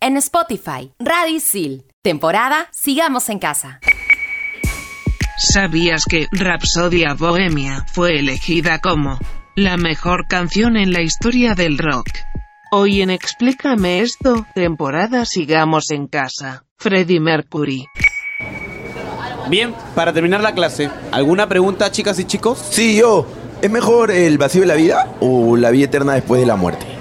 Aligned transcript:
en 0.00 0.16
Spotify. 0.16 0.92
Radio 0.98 1.36
Isil. 1.36 1.84
Temporada 2.02 2.68
Sigamos 2.72 3.28
en 3.28 3.38
Casa. 3.38 3.80
¿Sabías 5.36 6.04
que 6.08 6.26
Rapsodia 6.32 7.14
Bohemia 7.14 7.84
fue 7.92 8.18
elegida 8.18 8.78
como 8.78 9.18
la 9.56 9.76
mejor 9.76 10.26
canción 10.26 10.76
en 10.76 10.92
la 10.92 11.02
historia 11.02 11.54
del 11.54 11.78
rock? 11.78 12.08
Hoy 12.72 13.02
en 13.02 13.10
Explícame 13.10 14.00
esto, 14.00 14.46
temporada 14.54 15.24
Sigamos 15.26 15.90
en 15.90 16.06
Casa. 16.06 16.64
Freddie 16.76 17.20
Mercury. 17.20 17.86
Bien, 19.48 19.74
para 19.94 20.12
terminar 20.12 20.40
la 20.40 20.54
clase, 20.54 20.90
¿alguna 21.10 21.48
pregunta, 21.48 21.90
chicas 21.90 22.18
y 22.18 22.24
chicos? 22.24 22.58
Sí, 22.70 22.96
yo. 22.96 23.26
¿Es 23.60 23.70
mejor 23.70 24.10
el 24.10 24.38
vacío 24.38 24.62
de 24.62 24.66
la 24.66 24.74
vida 24.74 25.16
o 25.20 25.56
la 25.56 25.70
vida 25.70 25.86
eterna 25.86 26.14
después 26.14 26.40
de 26.40 26.46
la 26.46 26.56
muerte? 26.56 26.89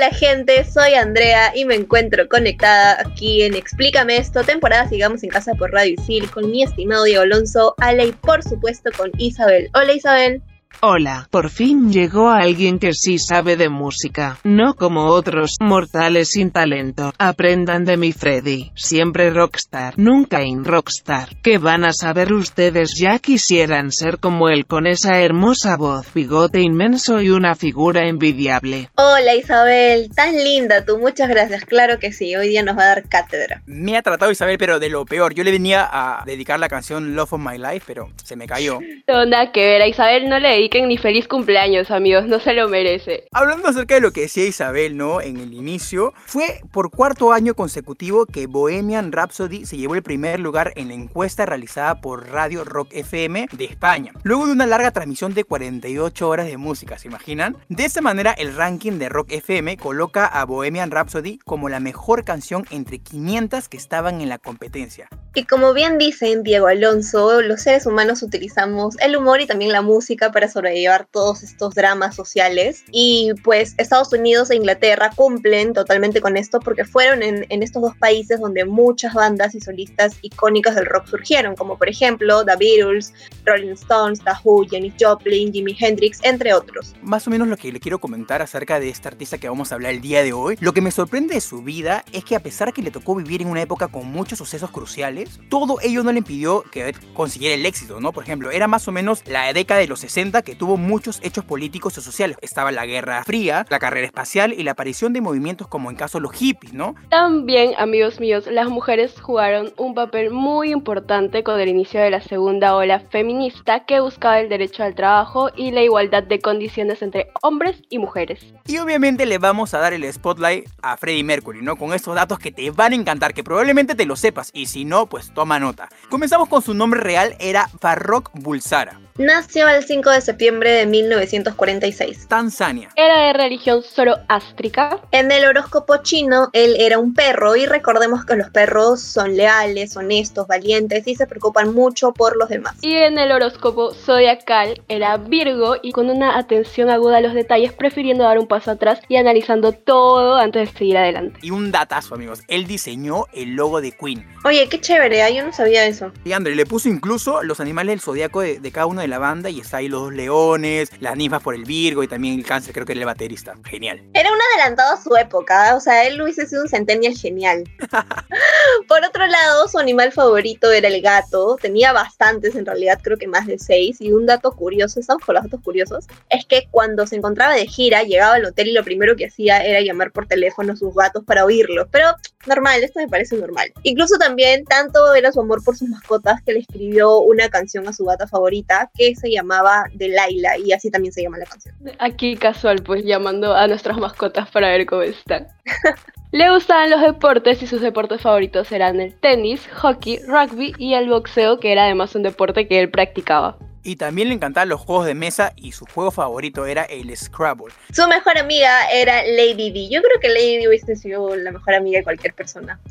Hola, 0.00 0.12
gente, 0.12 0.64
soy 0.64 0.94
Andrea 0.94 1.52
y 1.54 1.66
me 1.66 1.74
encuentro 1.74 2.26
conectada 2.26 3.02
aquí 3.04 3.42
en 3.42 3.52
Explícame 3.52 4.16
esto, 4.16 4.42
temporada 4.42 4.88
Sigamos 4.88 5.22
en 5.24 5.28
Casa 5.28 5.54
por 5.54 5.72
Radio 5.72 5.92
Isil, 5.92 6.30
con 6.30 6.50
mi 6.50 6.62
estimado 6.62 7.04
Diego 7.04 7.20
Alonso, 7.20 7.74
Ale 7.76 8.06
y 8.06 8.12
por 8.12 8.42
supuesto 8.42 8.88
con 8.96 9.10
Isabel. 9.18 9.68
Hola 9.74 9.92
Isabel. 9.92 10.42
Hola, 10.82 11.28
por 11.30 11.50
fin 11.50 11.92
llegó 11.92 12.30
alguien 12.30 12.78
que 12.78 12.94
sí 12.94 13.18
sabe 13.18 13.58
de 13.58 13.68
música, 13.68 14.38
no 14.44 14.72
como 14.72 15.08
otros 15.08 15.56
mortales 15.60 16.30
sin 16.30 16.50
talento. 16.50 17.12
Aprendan 17.18 17.84
de 17.84 17.98
mi 17.98 18.12
Freddy, 18.12 18.72
siempre 18.76 19.28
rockstar, 19.28 19.98
nunca 19.98 20.42
in 20.42 20.64
rockstar. 20.64 21.36
¿Qué 21.42 21.58
van 21.58 21.84
a 21.84 21.92
saber 21.92 22.32
ustedes? 22.32 22.94
Ya 22.98 23.18
quisieran 23.18 23.92
ser 23.92 24.20
como 24.20 24.48
él 24.48 24.64
con 24.64 24.86
esa 24.86 25.20
hermosa 25.20 25.76
voz, 25.76 26.14
bigote 26.14 26.62
inmenso 26.62 27.20
y 27.20 27.28
una 27.28 27.54
figura 27.54 28.08
envidiable. 28.08 28.88
Hola 28.94 29.34
Isabel, 29.34 30.08
tan 30.16 30.34
linda 30.34 30.86
tú, 30.86 30.96
muchas 30.96 31.28
gracias, 31.28 31.66
claro 31.66 31.98
que 31.98 32.10
sí, 32.10 32.34
hoy 32.36 32.48
día 32.48 32.62
nos 32.62 32.78
va 32.78 32.84
a 32.84 32.94
dar 32.94 33.06
cátedra. 33.06 33.60
Me 33.66 33.98
ha 33.98 34.02
tratado 34.02 34.32
Isabel, 34.32 34.56
pero 34.56 34.80
de 34.80 34.88
lo 34.88 35.04
peor. 35.04 35.34
Yo 35.34 35.44
le 35.44 35.50
venía 35.50 35.86
a 35.92 36.24
dedicar 36.24 36.58
la 36.58 36.70
canción 36.70 37.14
Love 37.14 37.34
of 37.34 37.40
My 37.40 37.58
Life, 37.58 37.82
pero 37.86 38.08
se 38.24 38.34
me 38.34 38.46
cayó. 38.46 38.78
No, 39.10 39.26
nada 39.26 39.50
que 39.50 39.60
ver, 39.66 39.82
a 39.82 39.88
Isabel 39.88 40.28
no 40.28 40.38
le 40.38 40.69
dediquen 40.70 40.88
ni 40.88 40.98
feliz 40.98 41.26
cumpleaños, 41.26 41.90
amigos, 41.90 42.26
no 42.26 42.38
se 42.38 42.52
lo 42.54 42.68
merece. 42.68 43.24
Hablando 43.32 43.68
acerca 43.68 43.96
de 43.96 44.00
lo 44.00 44.12
que 44.12 44.22
decía 44.22 44.46
Isabel, 44.46 44.96
¿no? 44.96 45.20
En 45.20 45.38
el 45.38 45.52
inicio, 45.52 46.14
fue 46.26 46.60
por 46.70 46.90
cuarto 46.90 47.32
año 47.32 47.54
consecutivo 47.54 48.24
que 48.24 48.46
Bohemian 48.46 49.10
Rhapsody 49.10 49.66
se 49.66 49.76
llevó 49.76 49.96
el 49.96 50.04
primer 50.04 50.38
lugar 50.38 50.72
en 50.76 50.88
la 50.88 50.94
encuesta 50.94 51.44
realizada 51.44 52.00
por 52.00 52.28
Radio 52.28 52.62
Rock 52.62 52.90
FM 52.92 53.48
de 53.50 53.64
España. 53.64 54.12
Luego 54.22 54.46
de 54.46 54.52
una 54.52 54.66
larga 54.66 54.92
transmisión 54.92 55.34
de 55.34 55.42
48 55.42 56.28
horas 56.28 56.46
de 56.46 56.56
música, 56.56 56.98
¿se 56.98 57.08
imaginan? 57.08 57.56
De 57.68 57.84
esta 57.84 58.00
manera, 58.00 58.32
el 58.32 58.54
ranking 58.54 58.92
de 58.92 59.08
Rock 59.08 59.32
FM 59.32 59.76
coloca 59.76 60.26
a 60.26 60.44
Bohemian 60.44 60.92
Rhapsody 60.92 61.38
como 61.38 61.68
la 61.68 61.80
mejor 61.80 62.24
canción 62.24 62.64
entre 62.70 63.00
500 63.00 63.68
que 63.68 63.76
estaban 63.76 64.20
en 64.20 64.28
la 64.28 64.38
competencia. 64.38 65.08
Y 65.34 65.44
como 65.44 65.74
bien 65.74 65.98
dicen 65.98 66.42
Diego 66.42 66.66
Alonso, 66.66 67.40
los 67.42 67.62
seres 67.62 67.86
humanos 67.86 68.22
utilizamos 68.22 68.96
el 69.00 69.16
humor 69.16 69.40
y 69.40 69.46
también 69.46 69.72
la 69.72 69.82
música 69.82 70.32
para 70.32 70.48
sobrellevar 70.60 71.06
todos 71.10 71.42
estos 71.42 71.74
dramas 71.74 72.14
sociales. 72.14 72.84
Y 72.90 73.32
pues 73.42 73.74
Estados 73.78 74.12
Unidos 74.12 74.50
e 74.50 74.56
Inglaterra 74.56 75.10
cumplen 75.14 75.72
totalmente 75.72 76.20
con 76.20 76.36
esto 76.36 76.60
porque 76.60 76.84
fueron 76.84 77.22
en, 77.22 77.46
en 77.48 77.62
estos 77.62 77.82
dos 77.82 77.96
países 77.96 78.40
donde 78.40 78.64
muchas 78.66 79.14
bandas 79.14 79.54
y 79.54 79.60
solistas 79.60 80.16
icónicas 80.20 80.74
del 80.74 80.86
rock 80.86 81.06
surgieron, 81.06 81.56
como 81.56 81.78
por 81.78 81.88
ejemplo 81.88 82.44
The 82.44 82.56
Beatles, 82.56 83.14
Rolling 83.46 83.72
Stones, 83.72 84.20
The 84.20 84.32
Who, 84.44 84.66
Janis 84.70 84.94
Joplin, 85.00 85.52
Jimi 85.52 85.74
Hendrix, 85.78 86.20
entre 86.24 86.52
otros. 86.52 86.94
Más 87.02 87.26
o 87.26 87.30
menos 87.30 87.48
lo 87.48 87.56
que 87.56 87.72
le 87.72 87.80
quiero 87.80 87.98
comentar 87.98 88.42
acerca 88.42 88.78
de 88.78 88.90
esta 88.90 89.08
artista 89.08 89.38
que 89.38 89.48
vamos 89.48 89.72
a 89.72 89.76
hablar 89.76 89.92
el 89.92 90.00
día 90.00 90.22
de 90.22 90.32
hoy, 90.32 90.58
lo 90.60 90.72
que 90.72 90.82
me 90.82 90.90
sorprende 90.90 91.34
de 91.34 91.40
su 91.40 91.62
vida 91.62 92.04
es 92.12 92.24
que 92.24 92.36
a 92.36 92.40
pesar 92.40 92.72
que 92.74 92.82
le 92.82 92.90
tocó 92.90 93.14
vivir 93.14 93.40
en 93.40 93.48
una 93.48 93.62
época 93.62 93.88
con 93.88 94.06
muchos 94.06 94.38
sucesos 94.38 94.70
cruciales, 94.70 95.40
todo 95.48 95.78
ello 95.80 96.02
no 96.02 96.12
le 96.12 96.18
impidió 96.18 96.62
que 96.70 96.94
consiguiera 97.14 97.54
el 97.54 97.64
éxito, 97.64 98.00
¿no? 98.00 98.12
Por 98.12 98.24
ejemplo, 98.24 98.50
era 98.50 98.68
más 98.68 98.86
o 98.88 98.92
menos 98.92 99.22
la 99.26 99.52
década 99.52 99.80
de 99.80 99.86
los 99.86 100.00
60 100.00 100.42
que 100.42 100.49
tuvo 100.54 100.76
muchos 100.76 101.20
hechos 101.22 101.44
políticos 101.44 101.96
y 101.98 102.00
sociales. 102.00 102.36
Estaba 102.40 102.72
la 102.72 102.86
Guerra 102.86 103.22
Fría, 103.24 103.66
la 103.68 103.78
carrera 103.78 104.06
espacial 104.06 104.52
y 104.52 104.62
la 104.62 104.72
aparición 104.72 105.12
de 105.12 105.20
movimientos 105.20 105.68
como 105.68 105.90
en 105.90 105.96
caso 105.96 106.20
los 106.20 106.32
hippies, 106.32 106.72
¿no? 106.72 106.94
También, 107.08 107.74
amigos 107.78 108.20
míos, 108.20 108.46
las 108.50 108.68
mujeres 108.68 109.20
jugaron 109.20 109.72
un 109.76 109.94
papel 109.94 110.30
muy 110.30 110.72
importante 110.72 111.42
con 111.42 111.60
el 111.60 111.68
inicio 111.68 112.00
de 112.00 112.10
la 112.10 112.20
segunda 112.20 112.74
ola 112.74 113.00
feminista 113.10 113.84
que 113.84 114.00
buscaba 114.00 114.40
el 114.40 114.48
derecho 114.48 114.82
al 114.82 114.94
trabajo 114.94 115.50
y 115.56 115.70
la 115.70 115.82
igualdad 115.82 116.22
de 116.22 116.40
condiciones 116.40 117.02
entre 117.02 117.30
hombres 117.42 117.82
y 117.88 117.98
mujeres. 117.98 118.54
Y 118.66 118.78
obviamente 118.78 119.26
le 119.26 119.38
vamos 119.38 119.74
a 119.74 119.78
dar 119.78 119.92
el 119.92 120.10
spotlight 120.12 120.68
a 120.82 120.96
Freddie 120.96 121.24
Mercury, 121.24 121.62
¿no? 121.62 121.76
Con 121.76 121.92
estos 121.92 122.14
datos 122.14 122.38
que 122.38 122.52
te 122.52 122.70
van 122.70 122.92
a 122.92 122.96
encantar, 122.96 123.34
que 123.34 123.44
probablemente 123.44 123.94
te 123.94 124.06
lo 124.06 124.16
sepas 124.16 124.50
y 124.52 124.66
si 124.66 124.84
no, 124.84 125.06
pues 125.06 125.32
toma 125.34 125.58
nota. 125.58 125.88
Comenzamos 126.08 126.48
con 126.48 126.62
su 126.62 126.74
nombre 126.74 127.00
real, 127.00 127.36
era 127.38 127.68
Farrokh 127.80 128.30
Bulsara. 128.34 129.00
Nació 129.20 129.68
el 129.68 129.84
5 129.84 130.08
de 130.12 130.22
septiembre 130.22 130.70
de 130.70 130.86
1946. 130.86 132.26
Tanzania. 132.26 132.88
Era 132.96 133.26
de 133.26 133.34
religión 133.34 133.82
zoroástrica. 133.82 134.98
En 135.10 135.30
el 135.30 135.44
horóscopo 135.44 135.98
chino, 135.98 136.48
él 136.54 136.74
era 136.78 136.98
un 136.98 137.12
perro 137.12 137.54
y 137.54 137.66
recordemos 137.66 138.24
que 138.24 138.34
los 138.36 138.48
perros 138.48 139.02
son 139.02 139.36
leales, 139.36 139.94
honestos, 139.94 140.46
valientes 140.46 141.06
y 141.06 141.16
se 141.16 141.26
preocupan 141.26 141.74
mucho 141.74 142.14
por 142.14 142.34
los 142.38 142.48
demás. 142.48 142.76
Y 142.80 142.94
en 142.94 143.18
el 143.18 143.30
horóscopo 143.30 143.92
zodiacal 143.92 144.80
era 144.88 145.18
Virgo 145.18 145.76
y 145.82 145.92
con 145.92 146.08
una 146.08 146.38
atención 146.38 146.88
aguda 146.88 147.18
a 147.18 147.20
los 147.20 147.34
detalles, 147.34 147.74
prefiriendo 147.74 148.24
dar 148.24 148.38
un 148.38 148.46
paso 148.46 148.70
atrás 148.70 149.00
y 149.06 149.16
analizando 149.16 149.72
todo 149.72 150.36
antes 150.36 150.72
de 150.72 150.78
seguir 150.78 150.96
adelante. 150.96 151.38
Y 151.42 151.50
un 151.50 151.70
datazo, 151.70 152.14
amigos. 152.14 152.40
Él 152.48 152.66
diseñó 152.66 153.26
el 153.34 153.50
logo 153.50 153.82
de 153.82 153.92
Queen. 153.92 154.26
Oye, 154.46 154.66
qué 154.70 154.80
chévere, 154.80 155.28
¿eh? 155.28 155.34
yo 155.34 155.44
no 155.44 155.52
sabía 155.52 155.84
eso. 155.84 156.10
Y 156.24 156.32
André 156.32 156.54
le 156.54 156.64
puso 156.64 156.88
incluso 156.88 157.42
los 157.42 157.60
animales 157.60 157.92
del 157.92 158.00
zodiaco 158.00 158.40
de, 158.40 158.60
de 158.60 158.72
cada 158.72 158.86
uno 158.86 159.02
de 159.02 159.09
la 159.10 159.18
banda 159.18 159.50
y 159.50 159.60
está 159.60 159.78
ahí 159.78 159.88
los 159.88 160.02
dos 160.02 160.12
leones, 160.14 160.90
las 161.00 161.16
ninfas 161.16 161.42
por 161.42 161.54
el 161.54 161.64
Virgo 161.64 162.02
y 162.02 162.08
también 162.08 162.38
el 162.38 162.46
cáncer, 162.46 162.72
creo 162.72 162.86
que 162.86 162.92
era 162.92 163.00
el 163.00 163.06
baterista. 163.06 163.54
Genial. 163.64 164.02
Era 164.14 164.32
un 164.32 164.38
adelantado 164.54 164.94
a 164.94 165.02
su 165.02 165.14
época, 165.16 165.76
o 165.76 165.80
sea, 165.80 166.04
él 166.04 166.20
hubiese 166.20 166.46
sido 166.46 166.62
un 166.62 166.68
centennial 166.68 167.14
genial. 167.14 167.64
por 168.88 169.04
otro 169.04 169.26
lado, 169.26 169.68
su 169.68 169.78
animal 169.78 170.12
favorito 170.12 170.70
era 170.72 170.88
el 170.88 171.02
gato, 171.02 171.56
tenía 171.60 171.92
bastantes 171.92 172.54
en 172.54 172.66
realidad, 172.66 172.98
creo 173.02 173.16
que 173.16 173.26
más 173.26 173.46
de 173.46 173.58
seis, 173.58 174.00
y 174.00 174.12
un 174.12 174.26
dato 174.26 174.52
curioso, 174.52 175.00
estamos 175.00 175.24
con 175.24 175.34
los 175.34 175.44
datos 175.44 175.60
curiosos, 175.62 176.06
es 176.28 176.46
que 176.46 176.68
cuando 176.70 177.06
se 177.06 177.16
encontraba 177.16 177.54
de 177.54 177.66
gira, 177.66 178.02
llegaba 178.02 178.34
al 178.34 178.44
hotel 178.44 178.68
y 178.68 178.72
lo 178.72 178.84
primero 178.84 179.16
que 179.16 179.26
hacía 179.26 179.64
era 179.64 179.80
llamar 179.80 180.12
por 180.12 180.26
teléfono 180.26 180.72
a 180.72 180.76
sus 180.76 180.94
gatos 180.94 181.24
para 181.24 181.44
oírlos, 181.44 181.88
pero 181.90 182.14
normal, 182.46 182.82
esto 182.82 183.00
me 183.00 183.08
parece 183.08 183.36
normal. 183.36 183.72
Incluso 183.82 184.16
también 184.18 184.64
tanto 184.64 185.14
era 185.14 185.32
su 185.32 185.40
amor 185.40 185.62
por 185.64 185.76
sus 185.76 185.88
mascotas 185.88 186.40
que 186.42 186.52
le 186.52 186.60
escribió 186.60 187.18
una 187.18 187.48
canción 187.48 187.86
a 187.88 187.92
su 187.92 188.04
gata 188.04 188.26
favorita 188.26 188.90
que 189.00 189.16
se 189.16 189.30
llamaba 189.30 189.84
Delilah 189.94 190.58
y 190.58 190.72
así 190.72 190.90
también 190.90 191.12
se 191.12 191.22
llama 191.22 191.38
la 191.38 191.46
canción. 191.46 191.74
Aquí 191.98 192.36
casual, 192.36 192.82
pues 192.82 193.02
llamando 193.02 193.54
a 193.54 193.66
nuestras 193.66 193.96
mascotas 193.96 194.50
para 194.50 194.68
ver 194.68 194.84
cómo 194.84 195.02
están. 195.02 195.48
Le 196.32 196.50
gustaban 196.50 196.90
los 196.90 197.00
deportes 197.00 197.62
y 197.62 197.66
sus 197.66 197.80
deportes 197.80 198.20
favoritos 198.20 198.70
eran 198.70 199.00
el 199.00 199.14
tenis, 199.18 199.66
hockey, 199.72 200.20
rugby 200.26 200.74
y 200.78 200.94
el 200.94 201.08
boxeo, 201.08 201.58
que 201.58 201.72
era 201.72 201.84
además 201.84 202.14
un 202.14 202.22
deporte 202.22 202.68
que 202.68 202.78
él 202.78 202.90
practicaba. 202.90 203.58
Y 203.82 203.96
también 203.96 204.28
le 204.28 204.34
encantaban 204.34 204.68
los 204.68 204.80
juegos 204.80 205.06
de 205.06 205.14
mesa 205.14 205.54
y 205.56 205.72
su 205.72 205.86
juego 205.86 206.10
favorito 206.10 206.66
era 206.66 206.82
el 206.84 207.16
Scrabble. 207.16 207.72
Su 207.92 208.06
mejor 208.08 208.36
amiga 208.36 208.90
era 208.92 209.22
Lady 209.22 209.70
D. 209.70 209.88
Yo 209.88 210.02
creo 210.02 210.20
que 210.20 210.28
Lady 210.28 210.58
D 210.58 210.68
hubiese 210.68 210.96
sido 210.96 211.34
la 211.34 211.50
mejor 211.50 211.74
amiga 211.74 211.98
de 211.98 212.04
cualquier 212.04 212.34
persona. 212.34 212.78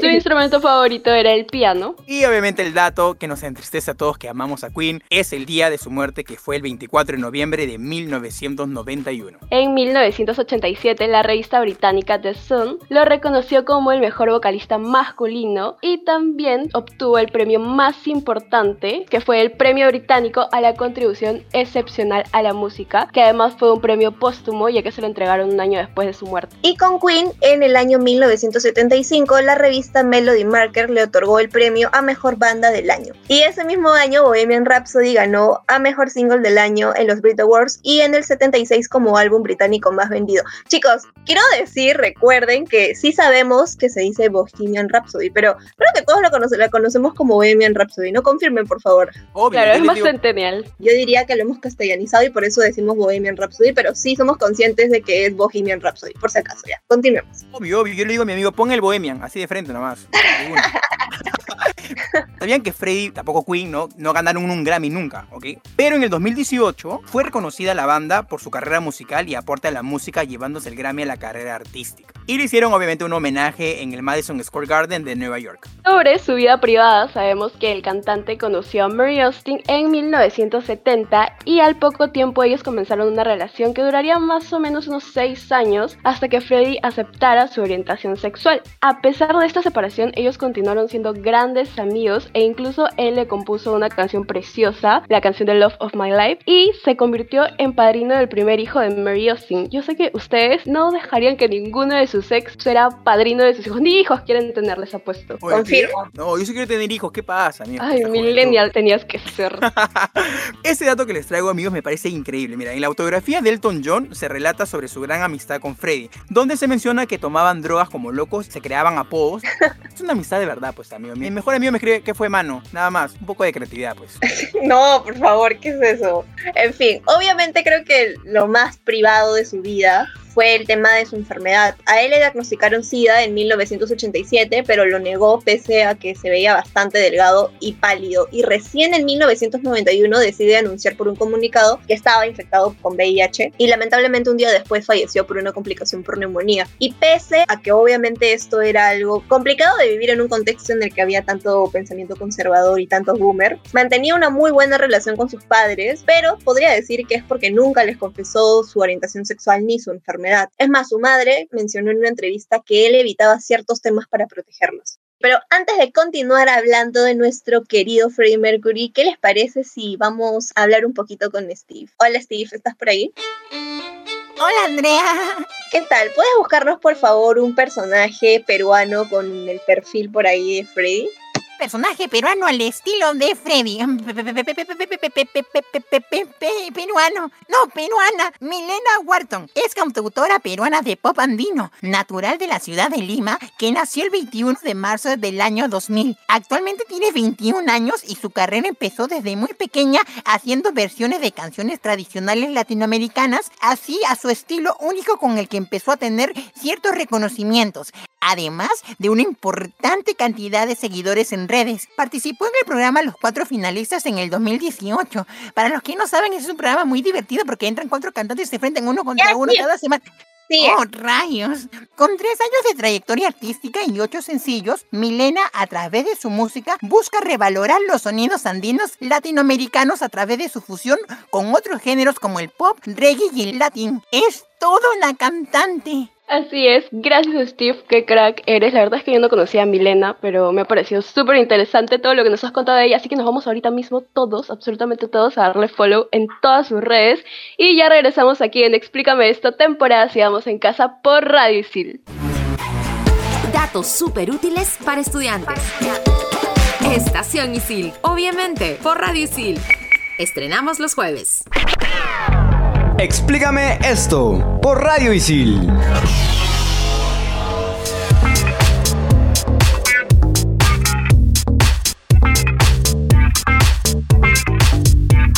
Su 0.00 0.06
instrumento 0.06 0.60
favorito 0.60 1.10
era 1.12 1.32
el 1.32 1.44
piano. 1.44 1.96
Y 2.06 2.24
obviamente 2.24 2.62
el 2.62 2.72
dato 2.72 3.16
que 3.16 3.28
nos 3.28 3.42
entristece 3.42 3.90
a 3.90 3.94
todos 3.94 4.16
que 4.16 4.28
amamos 4.28 4.64
a 4.64 4.70
Queen 4.70 5.02
es 5.10 5.32
el 5.34 5.44
día 5.44 5.68
de 5.68 5.78
su 5.78 5.90
muerte 5.90 6.24
que 6.24 6.36
fue 6.36 6.56
el 6.56 6.62
24 6.62 7.16
de 7.16 7.22
noviembre 7.22 7.66
de 7.66 7.76
1991. 7.76 9.38
En 9.50 9.74
1987, 9.74 11.06
la 11.08 11.22
revista 11.22 11.60
británica 11.60 12.20
The 12.20 12.34
Sun 12.34 12.78
lo 12.88 13.04
reconoció 13.04 13.64
como 13.64 13.92
el 13.92 14.00
mejor 14.00 14.30
vocalista 14.30 14.78
masculino 14.78 15.76
y 15.82 16.02
también 16.04 16.70
obtuvo 16.72 17.18
el 17.18 17.28
premio 17.28 17.60
más 17.60 18.06
importante, 18.06 19.04
que 19.10 19.20
fue 19.20 19.40
el 19.42 19.52
premio 19.52 19.65
británico 19.74 20.48
a 20.52 20.60
la 20.60 20.74
contribución 20.74 21.42
excepcional 21.52 22.24
a 22.30 22.42
la 22.42 22.52
música, 22.52 23.08
que 23.12 23.20
además 23.20 23.54
fue 23.58 23.72
un 23.72 23.80
premio 23.80 24.12
póstumo 24.12 24.68
ya 24.68 24.82
que 24.82 24.92
se 24.92 25.00
lo 25.00 25.08
entregaron 25.08 25.52
un 25.52 25.60
año 25.60 25.78
después 25.78 26.06
de 26.06 26.14
su 26.14 26.24
muerte. 26.26 26.54
Y 26.62 26.76
con 26.76 27.00
Queen, 27.00 27.32
en 27.40 27.64
el 27.64 27.74
año 27.74 27.98
1975, 27.98 29.40
la 29.40 29.56
revista 29.56 30.04
Melody 30.04 30.44
Marker 30.44 30.88
le 30.88 31.02
otorgó 31.02 31.40
el 31.40 31.48
premio 31.48 31.88
a 31.92 32.00
Mejor 32.00 32.36
Banda 32.36 32.70
del 32.70 32.90
Año. 32.90 33.12
Y 33.26 33.40
ese 33.40 33.64
mismo 33.64 33.90
año, 33.90 34.22
Bohemian 34.22 34.64
Rhapsody 34.64 35.14
ganó 35.14 35.60
a 35.66 35.80
Mejor 35.80 36.10
Single 36.10 36.38
del 36.38 36.58
Año 36.58 36.92
en 36.94 37.08
los 37.08 37.20
Brit 37.20 37.40
Awards 37.40 37.80
y 37.82 38.02
en 38.02 38.14
el 38.14 38.22
76 38.22 38.88
como 38.88 39.18
álbum 39.18 39.42
británico 39.42 39.90
más 39.90 40.10
vendido. 40.10 40.44
Chicos, 40.68 41.02
quiero 41.24 41.42
decir, 41.58 41.96
recuerden 41.96 42.66
que 42.66 42.94
sí 42.94 43.12
sabemos 43.12 43.74
que 43.74 43.88
se 43.88 44.00
dice 44.00 44.28
Bohemian 44.28 44.88
Rhapsody, 44.88 45.30
pero 45.30 45.56
creo 45.76 45.90
que 45.92 46.02
todos 46.02 46.20
lo 46.22 46.30
la 46.56 46.68
conocemos 46.68 47.14
como 47.14 47.34
Bohemian 47.34 47.74
Rhapsody. 47.74 48.12
No 48.12 48.22
confirmen, 48.22 48.66
por 48.66 48.80
favor. 48.80 49.10
Obvio, 49.32 49.55
claro, 49.62 49.78
es 49.78 49.84
más 49.84 49.98
centennial. 49.98 50.64
Yo 50.78 50.92
diría 50.92 51.24
que 51.26 51.36
lo 51.36 51.42
hemos 51.42 51.58
castellanizado 51.58 52.24
y 52.24 52.30
por 52.30 52.44
eso 52.44 52.60
decimos 52.60 52.96
Bohemian 52.96 53.36
Rhapsody, 53.36 53.72
pero 53.72 53.94
sí 53.94 54.16
somos 54.16 54.36
conscientes 54.36 54.90
de 54.90 55.02
que 55.02 55.26
es 55.26 55.36
Bohemian 55.36 55.80
Rhapsody, 55.80 56.12
por 56.14 56.30
si 56.30 56.38
acaso, 56.38 56.62
ya. 56.68 56.80
Continuemos. 56.86 57.44
Obvio, 57.52 57.80
obvio. 57.80 57.94
Yo 57.94 58.04
le 58.04 58.10
digo 58.12 58.22
a 58.22 58.26
mi 58.26 58.32
amigo, 58.32 58.52
pon 58.52 58.72
el 58.72 58.80
Bohemian, 58.80 59.22
así 59.22 59.40
de 59.40 59.48
frente 59.48 59.72
nomás. 59.72 60.06
Sabían 62.38 62.62
que 62.62 62.72
Freddy, 62.72 63.10
tampoco 63.10 63.44
Queen, 63.44 63.70
¿no? 63.70 63.88
no 63.96 64.12
ganaron 64.12 64.50
un 64.50 64.64
Grammy 64.64 64.90
nunca, 64.90 65.26
¿ok? 65.30 65.46
Pero 65.76 65.96
en 65.96 66.02
el 66.02 66.10
2018 66.10 67.02
fue 67.04 67.24
reconocida 67.24 67.74
la 67.74 67.86
banda 67.86 68.24
por 68.24 68.40
su 68.40 68.50
carrera 68.50 68.80
musical 68.80 69.28
y 69.28 69.34
aporte 69.34 69.68
a 69.68 69.70
la 69.70 69.82
música 69.82 70.24
llevándose 70.24 70.68
el 70.68 70.76
Grammy 70.76 71.02
a 71.02 71.06
la 71.06 71.16
carrera 71.16 71.54
artística. 71.54 72.12
Y 72.26 72.38
le 72.38 72.44
hicieron 72.44 72.72
obviamente 72.72 73.04
un 73.04 73.12
homenaje 73.12 73.82
en 73.82 73.92
el 73.94 74.02
Madison 74.02 74.42
Square 74.42 74.66
Garden 74.66 75.04
de 75.04 75.14
Nueva 75.14 75.38
York. 75.38 75.68
Sobre 75.84 76.18
su 76.18 76.34
vida 76.34 76.60
privada, 76.60 77.08
sabemos 77.12 77.52
que 77.52 77.70
el 77.70 77.82
cantante 77.82 78.36
conoció 78.36 78.84
a 78.84 78.88
Mary 78.88 79.20
Austin 79.20 79.62
en 79.68 79.90
1970 79.90 81.36
y 81.44 81.60
al 81.60 81.76
poco 81.76 82.10
tiempo 82.10 82.42
ellos 82.42 82.62
comenzaron 82.64 83.12
una 83.12 83.22
relación 83.22 83.74
que 83.74 83.82
duraría 83.82 84.18
más 84.18 84.52
o 84.52 84.58
menos 84.58 84.88
unos 84.88 85.04
6 85.04 85.52
años 85.52 85.98
hasta 86.02 86.28
que 86.28 86.40
Freddie 86.40 86.80
aceptara 86.82 87.46
su 87.46 87.62
orientación 87.62 88.16
sexual. 88.16 88.62
A 88.80 89.00
pesar 89.00 89.36
de 89.36 89.46
esta 89.46 89.62
separación, 89.62 90.12
ellos 90.16 90.38
continuaron 90.38 90.88
siendo 90.88 91.12
grandes 91.12 91.65
amigos 91.78 92.28
e 92.34 92.42
incluso 92.42 92.88
él 92.96 93.14
le 93.14 93.26
compuso 93.26 93.74
una 93.74 93.88
canción 93.88 94.26
preciosa, 94.26 95.02
la 95.08 95.20
canción 95.20 95.46
de 95.46 95.54
Love 95.54 95.74
of 95.78 95.94
My 95.94 96.10
Life, 96.10 96.40
y 96.46 96.72
se 96.84 96.96
convirtió 96.96 97.44
en 97.58 97.74
padrino 97.74 98.16
del 98.16 98.28
primer 98.28 98.60
hijo 98.60 98.80
de 98.80 98.90
Mary 98.90 99.28
Austin. 99.28 99.68
Yo 99.70 99.82
sé 99.82 99.96
que 99.96 100.10
ustedes 100.12 100.66
no 100.66 100.90
dejarían 100.90 101.36
que 101.36 101.48
ninguno 101.48 101.94
de 101.94 102.06
sus 102.06 102.16
su 102.26 102.34
ex 102.34 102.54
será 102.58 102.90
padrino 103.04 103.44
de 103.44 103.54
sus 103.54 103.66
hijos. 103.66 103.80
Ni 103.80 104.00
hijos 104.00 104.20
quieren 104.22 104.52
tenerles 104.52 104.94
apuesto. 104.94 105.38
Confirmo. 105.38 106.08
No, 106.12 106.38
yo 106.38 106.44
sí 106.44 106.52
quiero 106.52 106.66
tener 106.66 106.90
hijos. 106.90 107.12
¿Qué 107.12 107.22
pasa, 107.22 107.64
amigo? 107.64 107.82
Ay, 107.84 108.04
millennial 108.04 108.72
tenías 108.72 109.04
que 109.04 109.18
ser. 109.18 109.58
Ese 110.62 110.84
dato 110.84 111.06
que 111.06 111.12
les 111.12 111.26
traigo, 111.26 111.48
amigos, 111.48 111.72
me 111.72 111.82
parece 111.82 112.08
increíble. 112.08 112.56
Mira, 112.56 112.72
en 112.72 112.80
la 112.80 112.86
autografía 112.86 113.40
de 113.40 113.50
Elton 113.50 113.82
John 113.84 114.14
se 114.14 114.28
relata 114.28 114.66
sobre 114.66 114.88
su 114.88 115.00
gran 115.00 115.22
amistad 115.22 115.60
con 115.60 115.76
Freddy, 115.76 116.10
donde 116.28 116.56
se 116.56 116.68
menciona 116.68 117.06
que 117.06 117.18
tomaban 117.18 117.62
drogas 117.62 117.88
como 117.88 118.12
locos, 118.12 118.46
se 118.46 118.60
creaban 118.60 118.98
apodos. 118.98 119.42
es 119.94 120.00
una 120.00 120.12
amistad 120.12 120.40
de 120.40 120.46
verdad, 120.46 120.74
pues, 120.74 120.92
amigo. 120.92 121.16
Mi 121.16 121.30
mejor 121.30 121.54
amigo 121.56 121.72
me 121.72 121.78
escribe 121.78 122.02
que 122.02 122.14
fue 122.14 122.28
mano, 122.28 122.62
nada 122.72 122.90
más. 122.90 123.14
Un 123.20 123.26
poco 123.26 123.44
de 123.44 123.52
creatividad, 123.52 123.96
pues. 123.96 124.18
no, 124.62 125.02
por 125.04 125.16
favor, 125.18 125.58
¿qué 125.58 125.70
es 125.70 125.80
eso? 125.82 126.24
En 126.54 126.72
fin, 126.72 127.02
obviamente 127.06 127.62
creo 127.62 127.84
que 127.84 128.14
lo 128.24 128.46
más 128.46 128.78
privado 128.78 129.34
de 129.34 129.44
su 129.44 129.62
vida 129.62 130.08
fue 130.36 130.54
el 130.54 130.66
tema 130.66 130.92
de 130.92 131.06
su 131.06 131.16
enfermedad. 131.16 131.76
A 131.86 132.02
él 132.02 132.10
le 132.10 132.18
diagnosticaron 132.18 132.84
SIDA 132.84 133.24
en 133.24 133.32
1987, 133.32 134.64
pero 134.66 134.84
lo 134.84 134.98
negó 134.98 135.40
pese 135.40 135.84
a 135.84 135.94
que 135.94 136.14
se 136.14 136.28
veía 136.28 136.52
bastante 136.52 136.98
delgado 136.98 137.50
y 137.58 137.72
pálido. 137.72 138.28
Y 138.30 138.42
recién 138.42 138.92
en 138.92 139.06
1991 139.06 140.18
decide 140.18 140.58
anunciar 140.58 140.94
por 140.94 141.08
un 141.08 141.16
comunicado 141.16 141.80
que 141.88 141.94
estaba 141.94 142.26
infectado 142.26 142.76
con 142.82 142.96
VIH 142.96 143.54
y 143.56 143.66
lamentablemente 143.68 144.28
un 144.28 144.36
día 144.36 144.52
después 144.52 144.84
falleció 144.84 145.26
por 145.26 145.38
una 145.38 145.52
complicación 145.52 146.02
por 146.02 146.18
neumonía. 146.18 146.68
Y 146.78 146.92
pese 146.92 147.46
a 147.48 147.62
que 147.62 147.72
obviamente 147.72 148.34
esto 148.34 148.60
era 148.60 148.88
algo 148.88 149.24
complicado 149.28 149.78
de 149.78 149.88
vivir 149.88 150.10
en 150.10 150.20
un 150.20 150.28
contexto 150.28 150.74
en 150.74 150.82
el 150.82 150.92
que 150.92 151.00
había 151.00 151.24
tanto 151.24 151.70
pensamiento 151.72 152.14
conservador 152.14 152.78
y 152.78 152.86
tantos 152.86 153.18
boomer, 153.18 153.58
mantenía 153.72 154.14
una 154.14 154.28
muy 154.28 154.50
buena 154.50 154.76
relación 154.76 155.16
con 155.16 155.30
sus 155.30 155.44
padres, 155.44 156.02
pero 156.04 156.36
podría 156.44 156.72
decir 156.72 157.06
que 157.06 157.14
es 157.14 157.24
porque 157.24 157.50
nunca 157.50 157.84
les 157.84 157.96
confesó 157.96 158.64
su 158.64 158.80
orientación 158.80 159.24
sexual 159.24 159.64
ni 159.64 159.78
su 159.78 159.92
enfermedad 159.92 160.25
es 160.58 160.68
más, 160.68 160.88
su 160.88 160.98
madre 160.98 161.48
mencionó 161.50 161.90
en 161.90 161.98
una 161.98 162.08
entrevista 162.08 162.62
que 162.64 162.86
él 162.86 162.94
evitaba 162.94 163.40
ciertos 163.40 163.80
temas 163.80 164.06
para 164.08 164.26
protegerlos. 164.26 164.98
Pero 165.18 165.38
antes 165.48 165.78
de 165.78 165.92
continuar 165.92 166.48
hablando 166.48 167.02
de 167.02 167.14
nuestro 167.14 167.64
querido 167.64 168.10
Freddie 168.10 168.38
Mercury, 168.38 168.90
¿qué 168.94 169.04
les 169.04 169.18
parece 169.18 169.64
si 169.64 169.96
vamos 169.96 170.52
a 170.54 170.64
hablar 170.64 170.84
un 170.84 170.92
poquito 170.92 171.30
con 171.30 171.48
Steve? 171.56 171.90
Hola 171.98 172.20
Steve, 172.20 172.48
¿estás 172.52 172.76
por 172.76 172.90
ahí? 172.90 173.12
Hola 174.38 174.64
Andrea. 174.66 175.02
¿Qué 175.72 175.80
tal? 175.88 176.10
¿Puedes 176.14 176.32
buscarnos 176.38 176.78
por 176.80 176.96
favor 176.96 177.38
un 177.38 177.54
personaje 177.54 178.44
peruano 178.46 179.08
con 179.08 179.48
el 179.48 179.60
perfil 179.60 180.10
por 180.12 180.26
ahí 180.26 180.58
de 180.58 180.66
Freddie? 180.66 181.08
Personaje 181.56 182.08
peruano 182.08 182.46
al 182.46 182.60
estilo 182.60 183.14
de 183.14 183.34
Freddy. 183.34 183.78
Peruano, 186.74 187.30
no, 187.48 187.68
peruana. 187.74 188.32
Milena 188.40 189.00
Wharton 189.04 189.50
es 189.54 189.74
cantautora 189.74 190.38
peruana 190.38 190.82
de 190.82 190.96
pop 190.96 191.18
andino, 191.18 191.72
natural 191.80 192.38
de 192.38 192.46
la 192.46 192.60
ciudad 192.60 192.90
de 192.90 192.98
Lima, 192.98 193.38
que 193.58 193.72
nació 193.72 194.04
el 194.04 194.10
21 194.10 194.58
de 194.62 194.74
marzo 194.74 195.16
del 195.16 195.40
año 195.40 195.68
2000. 195.68 196.16
Actualmente 196.28 196.84
tiene 196.88 197.12
21 197.12 197.70
años 197.70 198.02
y 198.06 198.16
su 198.16 198.30
carrera 198.30 198.68
empezó 198.68 199.06
desde 199.06 199.36
muy 199.36 199.54
pequeña 199.54 200.00
haciendo 200.24 200.72
versiones 200.72 201.20
de 201.20 201.32
canciones 201.32 201.80
tradicionales 201.80 202.50
latinoamericanas, 202.50 203.50
así 203.60 204.00
a 204.08 204.16
su 204.16 204.28
estilo 204.28 204.76
único 204.80 205.18
con 205.18 205.38
el 205.38 205.48
que 205.48 205.56
empezó 205.56 205.92
a 205.92 205.96
tener 205.96 206.32
ciertos 206.54 206.94
reconocimientos 206.94 207.92
además 208.26 208.70
de 208.98 209.08
una 209.08 209.22
importante 209.22 210.14
cantidad 210.14 210.66
de 210.66 210.74
seguidores 210.74 211.32
en 211.32 211.45
redes. 211.48 211.88
Participó 211.96 212.46
en 212.46 212.52
el 212.60 212.66
programa 212.66 213.02
Los 213.02 213.16
Cuatro 213.20 213.46
Finalistas 213.46 214.06
en 214.06 214.18
el 214.18 214.30
2018. 214.30 215.26
Para 215.54 215.68
los 215.68 215.82
que 215.82 215.96
no 215.96 216.06
saben, 216.06 216.32
es 216.32 216.48
un 216.48 216.56
programa 216.56 216.84
muy 216.84 217.02
divertido 217.02 217.44
porque 217.44 217.66
entran 217.66 217.88
cuatro 217.88 218.12
cantantes 218.12 218.46
y 218.46 218.50
se 218.50 218.56
enfrentan 218.56 218.86
uno 218.88 219.04
contra 219.04 219.36
uno 219.36 219.52
cada 219.56 219.78
semana. 219.78 220.02
¡Oh, 220.48 220.84
rayos! 220.90 221.66
Con 221.96 222.16
tres 222.16 222.40
años 222.40 222.62
de 222.68 222.76
trayectoria 222.76 223.28
artística 223.28 223.80
y 223.84 223.98
ocho 223.98 224.22
sencillos, 224.22 224.86
Milena, 224.92 225.40
a 225.52 225.66
través 225.66 226.04
de 226.04 226.14
su 226.14 226.30
música, 226.30 226.76
busca 226.82 227.20
revalorar 227.20 227.80
los 227.88 228.02
sonidos 228.02 228.46
andinos 228.46 228.92
latinoamericanos 229.00 230.02
a 230.02 230.08
través 230.08 230.38
de 230.38 230.48
su 230.48 230.60
fusión 230.60 230.98
con 231.30 231.52
otros 231.54 231.82
géneros 231.82 232.20
como 232.20 232.38
el 232.38 232.50
pop, 232.50 232.78
reggae 232.84 233.26
y 233.34 233.48
el 233.48 233.58
latín. 233.58 234.02
Es 234.12 234.44
toda 234.60 234.86
una 234.96 235.16
cantante. 235.16 236.10
Así 236.28 236.66
es, 236.66 236.86
gracias 236.90 237.50
Steve, 237.50 237.78
qué 237.88 238.04
crack 238.04 238.42
eres. 238.46 238.74
La 238.74 238.80
verdad 238.80 238.98
es 238.98 239.04
que 239.04 239.12
yo 239.12 239.20
no 239.20 239.28
conocía 239.28 239.62
a 239.62 239.66
Milena, 239.66 240.16
pero 240.20 240.50
me 240.50 240.62
ha 240.62 240.64
parecido 240.64 241.00
súper 241.00 241.36
interesante 241.36 242.00
todo 242.00 242.14
lo 242.14 242.24
que 242.24 242.30
nos 242.30 242.42
has 242.42 242.50
contado 242.50 242.78
de 242.78 242.86
ella, 242.86 242.96
así 242.96 243.08
que 243.08 243.14
nos 243.14 243.24
vamos 243.24 243.46
ahorita 243.46 243.70
mismo 243.70 244.00
todos, 244.00 244.50
absolutamente 244.50 245.06
todos, 245.06 245.38
a 245.38 245.42
darle 245.42 245.68
follow 245.68 246.08
en 246.10 246.26
todas 246.42 246.66
sus 246.66 246.80
redes. 246.80 247.24
Y 247.56 247.76
ya 247.76 247.88
regresamos 247.88 248.40
aquí 248.40 248.64
en 248.64 248.74
Explícame 248.74 249.30
esto, 249.30 249.52
temporada 249.52 250.08
Sigamos 250.08 250.48
en 250.48 250.58
Casa 250.58 251.00
por 251.00 251.24
Radio 251.24 251.60
Isil. 251.60 252.02
Datos 253.52 253.86
súper 253.86 254.30
útiles 254.30 254.78
para 254.84 255.00
estudiantes. 255.00 255.60
Estación 256.92 257.54
Isil, 257.54 257.92
obviamente, 258.02 258.78
por 258.82 258.98
Radio 258.98 259.22
Isil. 259.22 259.60
Estrenamos 260.18 260.80
los 260.80 260.94
jueves. 260.94 261.44
Explícame 262.98 263.78
esto 263.84 264.58
por 264.62 264.82
Radio 264.82 265.12
Isil. 265.12 265.70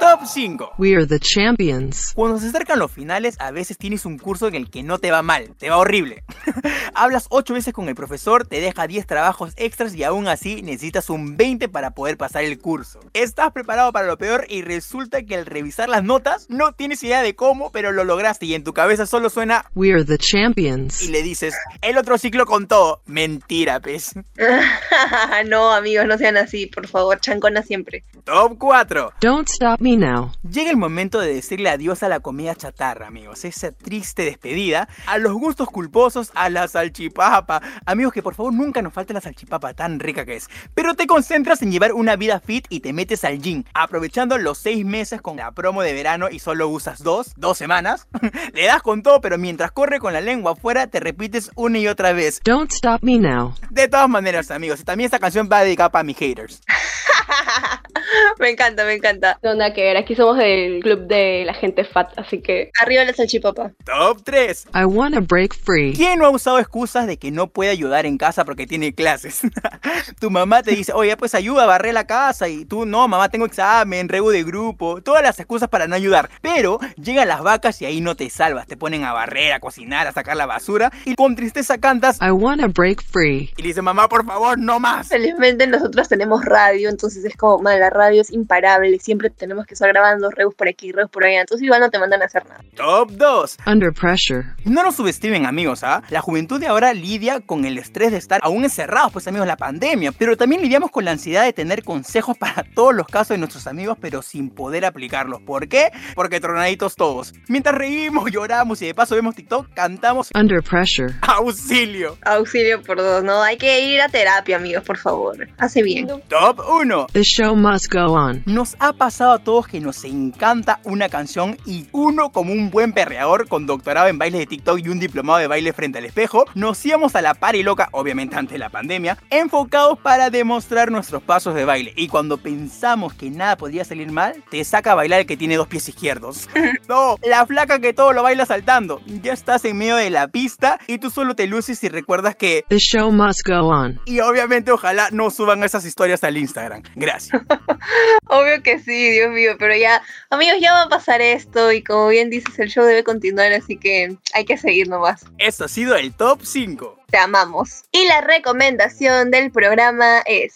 Top 0.00 0.20
5. 0.26 0.72
We 0.78 0.94
are 0.94 1.06
the 1.06 1.18
champions. 1.18 2.12
Cuando 2.14 2.38
se 2.38 2.48
acercan 2.48 2.78
los 2.78 2.92
finales, 2.92 3.36
a 3.40 3.50
veces 3.50 3.78
tienes 3.78 4.04
un 4.04 4.18
curso 4.18 4.46
en 4.46 4.54
el 4.54 4.70
que 4.70 4.82
no 4.82 4.98
te 4.98 5.10
va 5.10 5.22
mal, 5.22 5.54
te 5.58 5.70
va 5.70 5.78
horrible. 5.78 6.22
Hablas 6.94 7.26
8 7.30 7.54
veces 7.54 7.72
con 7.74 7.88
el 7.88 7.94
profesor, 7.94 8.46
te 8.46 8.60
deja 8.60 8.86
10 8.86 9.06
trabajos 9.06 9.52
extras 9.56 9.94
y 9.94 10.04
aún 10.04 10.28
así 10.28 10.62
necesitas 10.62 11.10
un 11.10 11.36
20 11.36 11.68
para 11.68 11.92
poder 11.92 12.16
pasar 12.16 12.44
el 12.44 12.58
curso. 12.58 13.00
Estás 13.14 13.52
preparado 13.52 13.92
para 13.92 14.06
lo 14.06 14.16
peor 14.18 14.46
y 14.48 14.62
resulta 14.62 15.22
que 15.22 15.34
al 15.34 15.46
revisar 15.46 15.88
las 15.88 16.04
notas 16.04 16.46
no 16.48 16.72
tienes 16.72 17.02
idea 17.02 17.22
de 17.22 17.34
cómo, 17.34 17.72
pero 17.72 17.90
lo 17.92 18.04
lograste 18.04 18.46
y 18.46 18.54
en 18.54 18.64
tu 18.64 18.72
cabeza 18.74 19.06
solo 19.06 19.30
suena 19.30 19.64
We 19.74 19.92
are 19.92 20.04
the 20.04 20.18
champions. 20.18 21.02
y 21.02 21.08
le 21.08 21.22
dices, 21.22 21.54
el 21.82 21.96
otro 21.98 22.18
ciclo 22.18 22.46
con 22.46 22.66
todo. 22.68 23.00
Mentira, 23.06 23.80
pez. 23.80 24.12
no, 25.46 25.72
amigos, 25.72 26.06
no 26.06 26.18
sean 26.18 26.36
así, 26.36 26.66
por 26.66 26.86
favor, 26.86 27.18
chancona 27.20 27.62
siempre. 27.62 28.04
Top 28.24 28.56
4. 28.58 29.12
Don't 29.20 29.48
stop 29.48 29.80
me 29.86 29.96
now. 29.96 30.32
Llega 30.42 30.70
el 30.70 30.76
momento 30.76 31.20
de 31.20 31.32
decirle 31.32 31.70
adiós 31.70 32.02
a 32.02 32.08
la 32.08 32.18
comida 32.18 32.56
chatarra, 32.56 33.06
amigos. 33.06 33.44
Esa 33.44 33.70
triste 33.70 34.24
despedida. 34.24 34.88
A 35.06 35.18
los 35.18 35.32
gustos 35.34 35.68
culposos, 35.68 36.32
a 36.34 36.50
la 36.50 36.66
salchipapa. 36.66 37.62
Amigos, 37.84 38.12
que 38.12 38.22
por 38.22 38.34
favor 38.34 38.52
nunca 38.52 38.82
nos 38.82 38.92
falte 38.92 39.14
la 39.14 39.20
salchipapa 39.20 39.74
tan 39.74 40.00
rica 40.00 40.24
que 40.24 40.34
es. 40.34 40.48
Pero 40.74 40.94
te 40.94 41.06
concentras 41.06 41.62
en 41.62 41.70
llevar 41.70 41.92
una 41.92 42.16
vida 42.16 42.40
fit 42.40 42.66
y 42.68 42.80
te 42.80 42.92
metes 42.92 43.22
al 43.24 43.40
gym. 43.40 43.62
Aprovechando 43.74 44.38
los 44.38 44.58
6 44.58 44.84
meses 44.84 45.22
con 45.22 45.36
la 45.36 45.52
promo 45.52 45.82
de 45.82 45.92
verano 45.92 46.30
y 46.30 46.40
solo 46.40 46.68
usas 46.68 47.04
dos, 47.04 47.32
dos 47.36 47.56
semanas. 47.56 48.08
Le 48.54 48.66
das 48.66 48.82
con 48.82 49.04
todo, 49.04 49.20
pero 49.20 49.38
mientras 49.38 49.70
corre 49.70 50.00
con 50.00 50.12
la 50.12 50.20
lengua 50.20 50.52
afuera, 50.52 50.88
te 50.88 50.98
repites 50.98 51.52
una 51.54 51.78
y 51.78 51.86
otra 51.86 52.12
vez. 52.12 52.40
Don't 52.44 52.72
stop 52.72 53.02
me 53.02 53.20
now. 53.20 53.54
De 53.70 53.86
todas 53.86 54.08
maneras, 54.08 54.50
amigos, 54.50 54.84
también 54.84 55.06
esta 55.06 55.20
canción 55.20 55.48
va 55.50 55.62
dedicada 55.62 55.90
para 55.90 56.02
mis 56.02 56.16
haters. 56.16 56.60
me 58.38 58.50
encanta, 58.50 58.84
me 58.84 58.94
encanta. 58.94 59.38
No, 59.42 59.54
nada 59.54 59.72
que 59.76 59.82
ver, 59.82 59.96
aquí 59.98 60.14
somos 60.14 60.38
del 60.38 60.80
club 60.80 61.06
de 61.06 61.44
la 61.44 61.52
gente 61.52 61.84
fat, 61.84 62.08
así 62.18 62.40
que... 62.40 62.70
Arriba 62.80 63.04
la 63.04 63.12
salchipapa. 63.12 63.72
Top 63.84 64.22
3. 64.24 64.68
I 64.74 64.84
wanna 64.86 65.20
break 65.20 65.54
free. 65.54 65.92
¿Quién 65.92 66.18
no 66.18 66.26
ha 66.26 66.30
usado 66.30 66.58
excusas 66.58 67.06
de 67.06 67.18
que 67.18 67.30
no 67.30 67.48
puede 67.48 67.70
ayudar 67.70 68.06
en 68.06 68.16
casa 68.16 68.46
porque 68.46 68.66
tiene 68.66 68.94
clases? 68.94 69.42
tu 70.20 70.30
mamá 70.30 70.62
te 70.62 70.70
dice, 70.70 70.94
oye, 70.94 71.14
pues 71.18 71.34
ayuda 71.34 71.64
a 71.64 71.66
barrer 71.66 71.92
la 71.92 72.06
casa 72.06 72.48
y 72.48 72.64
tú, 72.64 72.86
no, 72.86 73.06
mamá, 73.06 73.28
tengo 73.28 73.44
examen, 73.44 74.08
regu 74.08 74.30
de 74.30 74.44
grupo, 74.44 75.02
todas 75.02 75.22
las 75.22 75.38
excusas 75.38 75.68
para 75.68 75.86
no 75.86 75.94
ayudar. 75.94 76.30
Pero 76.40 76.80
llegan 76.96 77.28
las 77.28 77.42
vacas 77.42 77.80
y 77.82 77.84
ahí 77.84 78.00
no 78.00 78.16
te 78.16 78.30
salvas, 78.30 78.66
te 78.66 78.78
ponen 78.78 79.04
a 79.04 79.12
barrer, 79.12 79.52
a 79.52 79.60
cocinar, 79.60 80.06
a 80.06 80.12
sacar 80.12 80.38
la 80.38 80.46
basura 80.46 80.90
y 81.04 81.14
con 81.16 81.36
tristeza 81.36 81.76
cantas, 81.76 82.18
I 82.22 82.30
wanna 82.30 82.68
break 82.68 83.02
free. 83.02 83.52
y 83.58 83.62
le 83.62 83.68
dice, 83.68 83.82
mamá, 83.82 84.08
por 84.08 84.24
favor, 84.24 84.58
no 84.58 84.80
más. 84.80 85.08
Felizmente 85.08 85.66
nosotros 85.66 86.08
tenemos 86.08 86.42
radio, 86.46 86.88
entonces 86.88 87.26
es 87.26 87.36
como, 87.36 87.58
madre, 87.58 87.80
la 87.80 87.90
radio 87.90 88.22
es 88.22 88.30
imparable, 88.30 88.98
siempre 89.00 89.28
tenemos 89.28 89.65
que 89.66 89.74
estar 89.74 89.88
grabando 89.88 90.30
reus 90.30 90.54
por 90.54 90.68
aquí, 90.68 90.92
reus 90.92 91.10
por 91.10 91.24
allá, 91.24 91.40
entonces 91.40 91.64
igual 91.64 91.80
no 91.80 91.90
te 91.90 91.98
mandan 91.98 92.22
a 92.22 92.26
hacer 92.26 92.44
nada. 92.46 92.60
Top 92.74 93.10
2. 93.12 93.58
Under 93.66 93.92
pressure. 93.92 94.44
No 94.64 94.82
nos 94.84 94.96
subestimen 94.96 95.46
amigos, 95.46 95.82
¿ah? 95.84 96.02
La 96.10 96.20
juventud 96.20 96.60
de 96.60 96.66
ahora 96.66 96.92
lidia 96.94 97.40
con 97.40 97.64
el 97.64 97.78
estrés 97.78 98.12
de 98.12 98.18
estar 98.18 98.40
aún 98.42 98.64
encerrados, 98.64 99.12
pues 99.12 99.26
amigos, 99.28 99.46
la 99.46 99.56
pandemia. 99.56 100.12
Pero 100.12 100.36
también 100.36 100.62
lidiamos 100.62 100.90
con 100.90 101.04
la 101.04 101.12
ansiedad 101.12 101.44
de 101.44 101.52
tener 101.52 101.82
consejos 101.84 102.36
para 102.36 102.64
todos 102.74 102.94
los 102.94 103.06
casos 103.06 103.30
de 103.30 103.38
nuestros 103.38 103.66
amigos, 103.66 103.96
pero 104.00 104.22
sin 104.22 104.50
poder 104.50 104.84
aplicarlos. 104.84 105.40
¿Por 105.42 105.68
qué? 105.68 105.90
Porque 106.14 106.40
tronaditos 106.40 106.94
todos. 106.96 107.32
Mientras 107.48 107.74
reímos, 107.74 108.30
lloramos 108.30 108.82
y 108.82 108.86
de 108.86 108.94
paso 108.94 109.14
vemos 109.14 109.34
TikTok, 109.34 109.72
cantamos 109.74 110.30
Under 110.34 110.62
pressure. 110.62 111.14
auxilio. 111.22 112.18
Auxilio 112.22 112.82
por 112.82 112.98
dos, 112.98 113.24
¿no? 113.24 113.42
Hay 113.42 113.56
que 113.56 113.80
ir 113.80 114.00
a 114.00 114.08
terapia, 114.08 114.56
amigos, 114.56 114.84
por 114.84 114.98
favor. 114.98 115.48
Hace 115.58 115.82
bien. 115.82 116.06
Top 116.28 116.60
1. 116.68 116.84
no? 116.84 117.06
The 117.12 117.22
show 117.22 117.56
must 117.56 117.92
go 117.92 118.12
on. 118.12 118.42
Nos 118.46 118.76
ha 118.78 118.92
pasado 118.92 119.32
a 119.32 119.38
todos 119.38 119.55
que 119.64 119.80
nos 119.80 120.04
encanta 120.04 120.80
una 120.84 121.08
canción 121.08 121.56
y 121.64 121.86
uno 121.92 122.30
como 122.30 122.52
un 122.52 122.70
buen 122.70 122.92
perreador 122.92 123.48
con 123.48 123.66
doctorado 123.66 124.08
en 124.08 124.18
baile 124.18 124.38
de 124.38 124.46
TikTok 124.46 124.80
y 124.80 124.88
un 124.88 124.98
diplomado 124.98 125.38
de 125.38 125.46
baile 125.46 125.72
frente 125.72 125.98
al 125.98 126.04
espejo, 126.04 126.44
nos 126.54 126.84
íbamos 126.84 127.16
a 127.16 127.22
la 127.22 127.34
par 127.34 127.56
y 127.56 127.62
loca, 127.62 127.88
obviamente 127.92 128.36
antes 128.36 128.52
de 128.52 128.58
la 128.58 128.68
pandemia, 128.68 129.18
enfocados 129.30 129.98
para 129.98 130.30
demostrar 130.30 130.90
nuestros 130.90 131.22
pasos 131.22 131.54
de 131.54 131.64
baile. 131.64 131.92
Y 131.96 132.08
cuando 132.08 132.38
pensamos 132.38 133.14
que 133.14 133.30
nada 133.30 133.56
podría 133.56 133.84
salir 133.84 134.10
mal, 134.10 134.42
te 134.50 134.62
saca 134.64 134.92
a 134.92 134.94
bailar 134.94 135.20
el 135.20 135.26
que 135.26 135.36
tiene 135.36 135.56
dos 135.56 135.68
pies 135.68 135.88
izquierdos. 135.88 136.48
no, 136.88 137.16
la 137.22 137.46
flaca 137.46 137.78
que 137.78 137.92
todo 137.92 138.12
lo 138.12 138.22
baila 138.22 138.46
saltando. 138.46 139.00
Ya 139.22 139.32
estás 139.32 139.64
en 139.64 139.78
medio 139.78 139.96
de 139.96 140.10
la 140.10 140.28
pista 140.28 140.78
y 140.86 140.98
tú 140.98 141.10
solo 141.10 141.34
te 141.34 141.46
luces 141.46 141.82
y 141.84 141.88
recuerdas 141.88 142.36
que... 142.36 142.64
The 142.68 142.78
show 142.78 143.10
must 143.12 143.46
go 143.46 143.68
on. 143.68 144.00
Y 144.04 144.20
obviamente 144.20 144.72
ojalá 144.72 145.08
no 145.12 145.30
suban 145.30 145.62
esas 145.62 145.84
historias 145.84 146.24
al 146.24 146.36
Instagram. 146.36 146.82
Gracias. 146.94 147.40
Obvio 148.28 148.62
que 148.62 148.78
sí, 148.80 149.10
Dios 149.12 149.30
mío, 149.30 149.45
pero 149.58 149.76
ya, 149.76 150.02
amigos, 150.30 150.58
ya 150.60 150.72
va 150.72 150.82
a 150.82 150.88
pasar 150.88 151.20
esto 151.20 151.72
y 151.72 151.82
como 151.82 152.08
bien 152.08 152.30
dices, 152.30 152.58
el 152.58 152.68
show 152.68 152.84
debe 152.84 153.04
continuar, 153.04 153.52
así 153.52 153.76
que 153.76 154.16
hay 154.34 154.44
que 154.44 154.56
seguir 154.56 154.88
nomás. 154.88 155.24
Esto 155.38 155.64
ha 155.64 155.68
sido 155.68 155.94
el 155.96 156.14
top 156.14 156.40
5. 156.42 157.00
Te 157.10 157.18
amamos. 157.18 157.84
Y 157.92 158.06
la 158.06 158.20
recomendación 158.20 159.30
del 159.30 159.50
programa 159.50 160.20
es... 160.26 160.52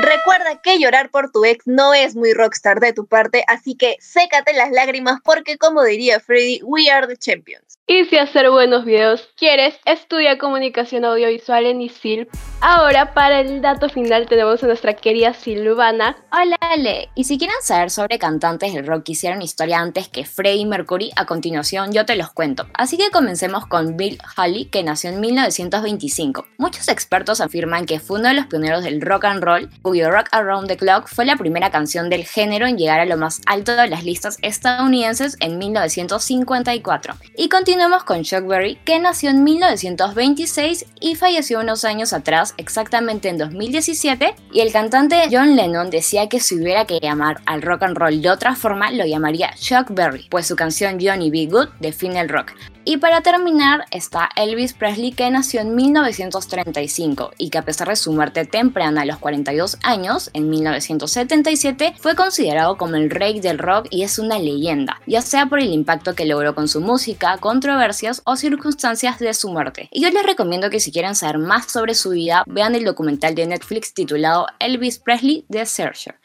Recuerda 0.00 0.60
que 0.60 0.78
llorar 0.78 1.10
por 1.10 1.30
tu 1.30 1.44
ex 1.44 1.66
no 1.66 1.94
es 1.94 2.14
muy 2.14 2.34
rockstar 2.34 2.80
de 2.80 2.92
tu 2.92 3.06
parte, 3.06 3.44
así 3.46 3.74
que 3.74 3.96
sécate 4.00 4.52
las 4.52 4.70
lágrimas 4.70 5.20
porque 5.24 5.56
como 5.56 5.82
diría 5.82 6.20
Freddy, 6.20 6.60
we 6.62 6.90
are 6.90 7.06
the 7.06 7.16
champions. 7.16 7.78
Y 7.86 8.06
si 8.06 8.16
hacer 8.16 8.48
buenos 8.48 8.86
videos 8.86 9.28
quieres, 9.36 9.74
estudia 9.84 10.38
comunicación 10.38 11.04
audiovisual 11.04 11.66
en 11.66 11.82
ISIL. 11.82 12.28
Ahora 12.62 13.12
para 13.12 13.40
el 13.40 13.60
dato 13.60 13.90
final 13.90 14.24
tenemos 14.26 14.64
a 14.64 14.66
nuestra 14.66 14.94
querida 14.94 15.34
Silvana. 15.34 16.16
Hola 16.32 16.56
Ale, 16.62 17.10
y 17.14 17.24
si 17.24 17.36
quieren 17.36 17.58
saber 17.60 17.90
sobre 17.90 18.18
cantantes 18.18 18.72
del 18.72 18.86
rock 18.86 19.04
que 19.04 19.12
hicieron 19.12 19.42
historia 19.42 19.80
antes 19.80 20.08
que 20.08 20.24
Freddie 20.24 20.64
Mercury, 20.64 21.10
a 21.14 21.26
continuación 21.26 21.92
yo 21.92 22.06
te 22.06 22.16
los 22.16 22.32
cuento. 22.32 22.66
Así 22.72 22.96
que 22.96 23.10
comencemos 23.10 23.66
con 23.66 23.98
Bill 23.98 24.16
Haley, 24.34 24.64
que 24.64 24.82
nació 24.82 25.10
en 25.10 25.20
1925. 25.20 26.46
Muchos 26.56 26.88
expertos 26.88 27.42
afirman 27.42 27.84
que 27.84 28.00
fue 28.00 28.18
uno 28.18 28.28
de 28.28 28.34
los 28.34 28.46
pioneros 28.46 28.82
del 28.82 29.02
rock 29.02 29.26
and 29.26 29.44
roll, 29.44 29.68
cuyo 29.82 30.10
Rock 30.10 30.28
Around 30.32 30.68
the 30.68 30.78
Clock 30.78 31.08
fue 31.08 31.26
la 31.26 31.36
primera 31.36 31.70
canción 31.70 32.08
del 32.08 32.24
género 32.24 32.66
en 32.66 32.78
llegar 32.78 33.00
a 33.00 33.04
lo 33.04 33.18
más 33.18 33.42
alto 33.44 33.76
de 33.76 33.88
las 33.88 34.04
listas 34.04 34.38
estadounidenses 34.40 35.36
en 35.40 35.58
1954. 35.58 37.12
Y 37.36 37.50
continuamos 37.74 38.04
con 38.04 38.22
Chuck 38.22 38.46
Berry, 38.46 38.76
que 38.84 39.00
nació 39.00 39.30
en 39.30 39.42
1926 39.42 40.86
y 41.00 41.16
falleció 41.16 41.58
unos 41.58 41.84
años 41.84 42.12
atrás, 42.12 42.54
exactamente 42.56 43.28
en 43.28 43.36
2017, 43.36 44.36
y 44.52 44.60
el 44.60 44.70
cantante 44.70 45.16
John 45.28 45.56
Lennon 45.56 45.90
decía 45.90 46.28
que 46.28 46.38
si 46.38 46.54
hubiera 46.54 46.84
que 46.84 47.00
llamar 47.00 47.40
al 47.46 47.62
rock 47.62 47.82
and 47.82 47.96
roll 47.96 48.22
de 48.22 48.30
otra 48.30 48.54
forma, 48.54 48.92
lo 48.92 49.04
llamaría 49.04 49.52
Chuck 49.56 49.90
Berry, 49.90 50.28
pues 50.30 50.46
su 50.46 50.54
canción 50.54 50.98
Johnny 51.00 51.32
B. 51.32 51.48
Good 51.50 51.70
define 51.80 52.20
el 52.20 52.28
rock. 52.28 52.52
Y 52.86 52.98
para 52.98 53.22
terminar 53.22 53.86
está 53.90 54.28
Elvis 54.36 54.74
Presley 54.74 55.12
que 55.12 55.30
nació 55.30 55.62
en 55.62 55.74
1935 55.74 57.30
y 57.38 57.48
que 57.48 57.56
a 57.56 57.64
pesar 57.64 57.88
de 57.88 57.96
su 57.96 58.12
muerte 58.12 58.44
temprana 58.44 59.02
a 59.02 59.04
los 59.06 59.16
42 59.18 59.78
años, 59.82 60.30
en 60.34 60.50
1977, 60.50 61.94
fue 61.98 62.14
considerado 62.14 62.76
como 62.76 62.96
el 62.96 63.08
rey 63.08 63.40
del 63.40 63.58
rock 63.58 63.86
y 63.90 64.02
es 64.02 64.18
una 64.18 64.38
leyenda, 64.38 65.00
ya 65.06 65.22
sea 65.22 65.46
por 65.46 65.60
el 65.60 65.72
impacto 65.72 66.14
que 66.14 66.26
logró 66.26 66.54
con 66.54 66.68
su 66.68 66.82
música, 66.82 67.38
controversias 67.38 68.20
o 68.24 68.36
circunstancias 68.36 69.18
de 69.18 69.32
su 69.32 69.48
muerte. 69.48 69.88
Y 69.90 70.02
yo 70.02 70.10
les 70.10 70.26
recomiendo 70.26 70.68
que 70.68 70.80
si 70.80 70.92
quieren 70.92 71.14
saber 71.14 71.38
más 71.38 71.72
sobre 71.72 71.94
su 71.94 72.10
vida, 72.10 72.44
vean 72.46 72.74
el 72.74 72.84
documental 72.84 73.34
de 73.34 73.46
Netflix 73.46 73.94
titulado 73.94 74.46
Elvis 74.58 74.98
Presley 74.98 75.46
The 75.48 75.64
Searcher. 75.64 76.16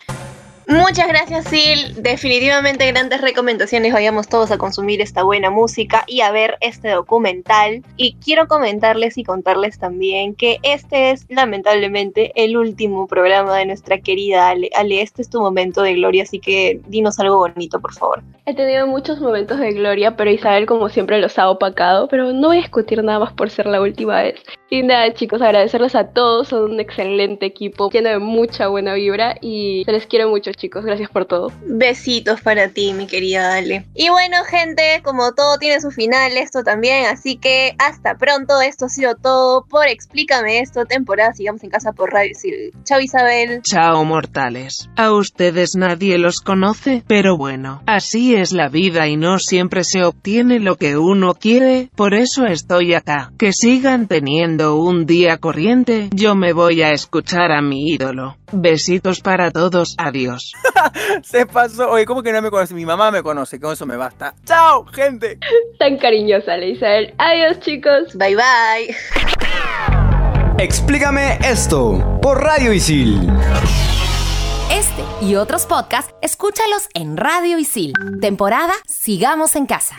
Muchas 0.69 1.08
gracias, 1.08 1.45
Sil. 1.49 1.97
Definitivamente 1.97 2.86
grandes 2.91 3.21
recomendaciones. 3.21 3.91
Vayamos 3.91 4.27
todos 4.27 4.51
a 4.51 4.60
consumir 4.60 5.01
esta 5.01 5.23
buena 5.23 5.49
música 5.49 6.03
y 6.05 6.21
a 6.21 6.29
ver 6.32 6.58
este 6.62 6.89
documental. 6.89 7.82
Y 7.97 8.17
quiero 8.23 8.47
comentarles 8.47 9.17
y 9.17 9.23
contarles 9.23 9.79
también 9.79 10.36
que 10.36 10.60
este 10.62 11.10
es 11.10 11.25
lamentablemente 11.27 12.32
el 12.36 12.55
último 12.55 13.08
programa 13.08 13.58
de 13.58 13.65
nuestra 13.65 13.97
querida 13.97 14.49
Ale. 14.49 14.69
Ale, 14.75 15.01
este 15.01 15.23
es 15.23 15.32
tu 15.32 15.41
momento 15.41 15.82
de 15.82 15.95
gloria, 15.95 16.21
así 16.21 16.39
que 16.39 16.79
dinos 16.86 17.19
algo 17.19 17.38
bonito, 17.38 17.79
por 17.79 17.95
favor. 17.95 18.21
He 18.45 18.53
tenido 18.53 18.86
muchos 18.86 19.19
momentos 19.19 19.60
de 19.60 19.71
gloria, 19.73 20.15
pero 20.15 20.29
Isabel 20.29 20.67
como 20.67 20.89
siempre 20.89 21.19
los 21.19 21.39
ha 21.39 21.49
opacado, 21.49 22.08
pero 22.10 22.32
no 22.32 22.49
voy 22.49 22.58
a 22.58 22.62
discutir 22.62 23.03
nada 23.03 23.17
más 23.17 23.34
por 23.34 23.49
ser 23.49 23.65
la 23.65 23.82
última 23.82 24.21
vez. 24.21 24.39
Y 24.69 24.84
nada, 24.84 25.12
chicos, 25.15 25.41
agradecerles 25.41 25.95
a 25.95 26.10
todos, 26.13 26.49
son 26.49 26.71
un 26.71 26.79
excelente 26.79 27.47
equipo, 27.47 27.89
lleno 27.89 28.10
de 28.10 28.19
mucha 28.19 28.67
buena 28.67 28.93
vibra 28.93 29.36
y 29.41 29.82
se 29.86 29.91
les 29.91 30.05
quiero 30.05 30.29
mucho, 30.29 30.51
chicos. 30.59 30.85
Gracias 30.85 31.09
por 31.09 31.25
todo. 31.25 31.51
Besitos 31.65 32.41
para 32.41 32.69
ti, 32.69 32.93
mi 32.93 33.07
querida 33.07 33.55
Ale. 33.55 33.85
Y 33.95 34.09
bueno, 34.09 34.43
gente, 34.45 35.01
como 35.03 35.33
todo 35.33 35.57
tiene 35.57 35.81
su 35.81 35.89
final, 35.89 36.33
esto 36.37 36.63
también, 36.63 37.05
así 37.05 37.37
que 37.37 37.75
hasta 37.79 38.15
pronto. 38.15 38.61
Esto 38.61 38.85
ha 38.85 38.89
sido 38.89 39.15
todo 39.15 39.65
por 39.65 39.87
Explícame 39.87 40.59
esto, 40.59 40.85
temporada 40.85 41.33
Sigamos 41.33 41.63
en 41.63 41.69
casa 41.69 41.93
por 41.93 42.11
Radio 42.11 42.33
Sil. 42.37 42.75
Chao, 42.83 42.99
Isabel. 42.99 43.61
Chao, 43.63 44.03
mortales. 44.05 44.89
A 44.95 45.11
ustedes 45.11 45.75
nadie 45.75 46.17
los 46.17 46.41
conoce, 46.41 47.03
pero 47.07 47.37
bueno, 47.37 47.81
así 47.85 48.35
es 48.35 48.51
la 48.51 48.67
vida 48.69 49.07
y 49.07 49.17
no 49.17 49.39
siempre 49.39 49.83
se 49.83 50.03
obtiene 50.03 50.59
lo 50.59 50.75
que 50.75 50.97
uno 50.97 51.33
quiere, 51.33 51.89
por 51.95 52.13
eso 52.13 52.45
estoy 52.45 52.93
acá. 52.93 53.31
Que 53.37 53.53
sigan 53.53 54.07
teniendo 54.07 54.75
un 54.75 55.05
día 55.05 55.37
corriente, 55.37 56.09
yo 56.13 56.35
me 56.35 56.53
voy 56.53 56.81
a 56.81 56.91
escuchar 56.91 57.51
a 57.51 57.61
mi 57.61 57.89
ídolo. 57.91 58.37
Besitos 58.51 59.21
para 59.21 59.51
todos, 59.51 59.95
adiós. 59.97 60.53
Se 61.23 61.45
pasó. 61.45 61.89
Oye, 61.89 62.05
¿cómo 62.05 62.23
que 62.23 62.31
no 62.31 62.41
me 62.41 62.49
conoce? 62.49 62.73
Mi 62.73 62.85
mamá 62.85 63.12
me 63.12 63.23
conoce, 63.23 63.59
con 63.59 63.73
eso 63.73 63.85
me 63.85 63.95
basta. 63.95 64.33
¡Chao, 64.45 64.85
gente! 64.85 65.39
Tan 65.77 65.97
cariñosa, 65.97 66.57
Isabel. 66.57 67.13
Adiós, 67.17 67.59
chicos. 67.59 68.15
Bye, 68.15 68.35
bye. 68.35 68.95
Explícame 70.57 71.39
esto 71.43 72.19
por 72.21 72.43
Radio 72.43 72.73
Isil. 72.73 73.29
Este 74.71 75.03
y 75.21 75.35
otros 75.35 75.65
podcasts, 75.65 76.13
escúchalos 76.21 76.89
en 76.93 77.17
Radio 77.17 77.57
Isil. 77.57 77.93
Temporada 78.19 78.73
Sigamos 78.85 79.55
en 79.55 79.65
Casa. 79.65 79.95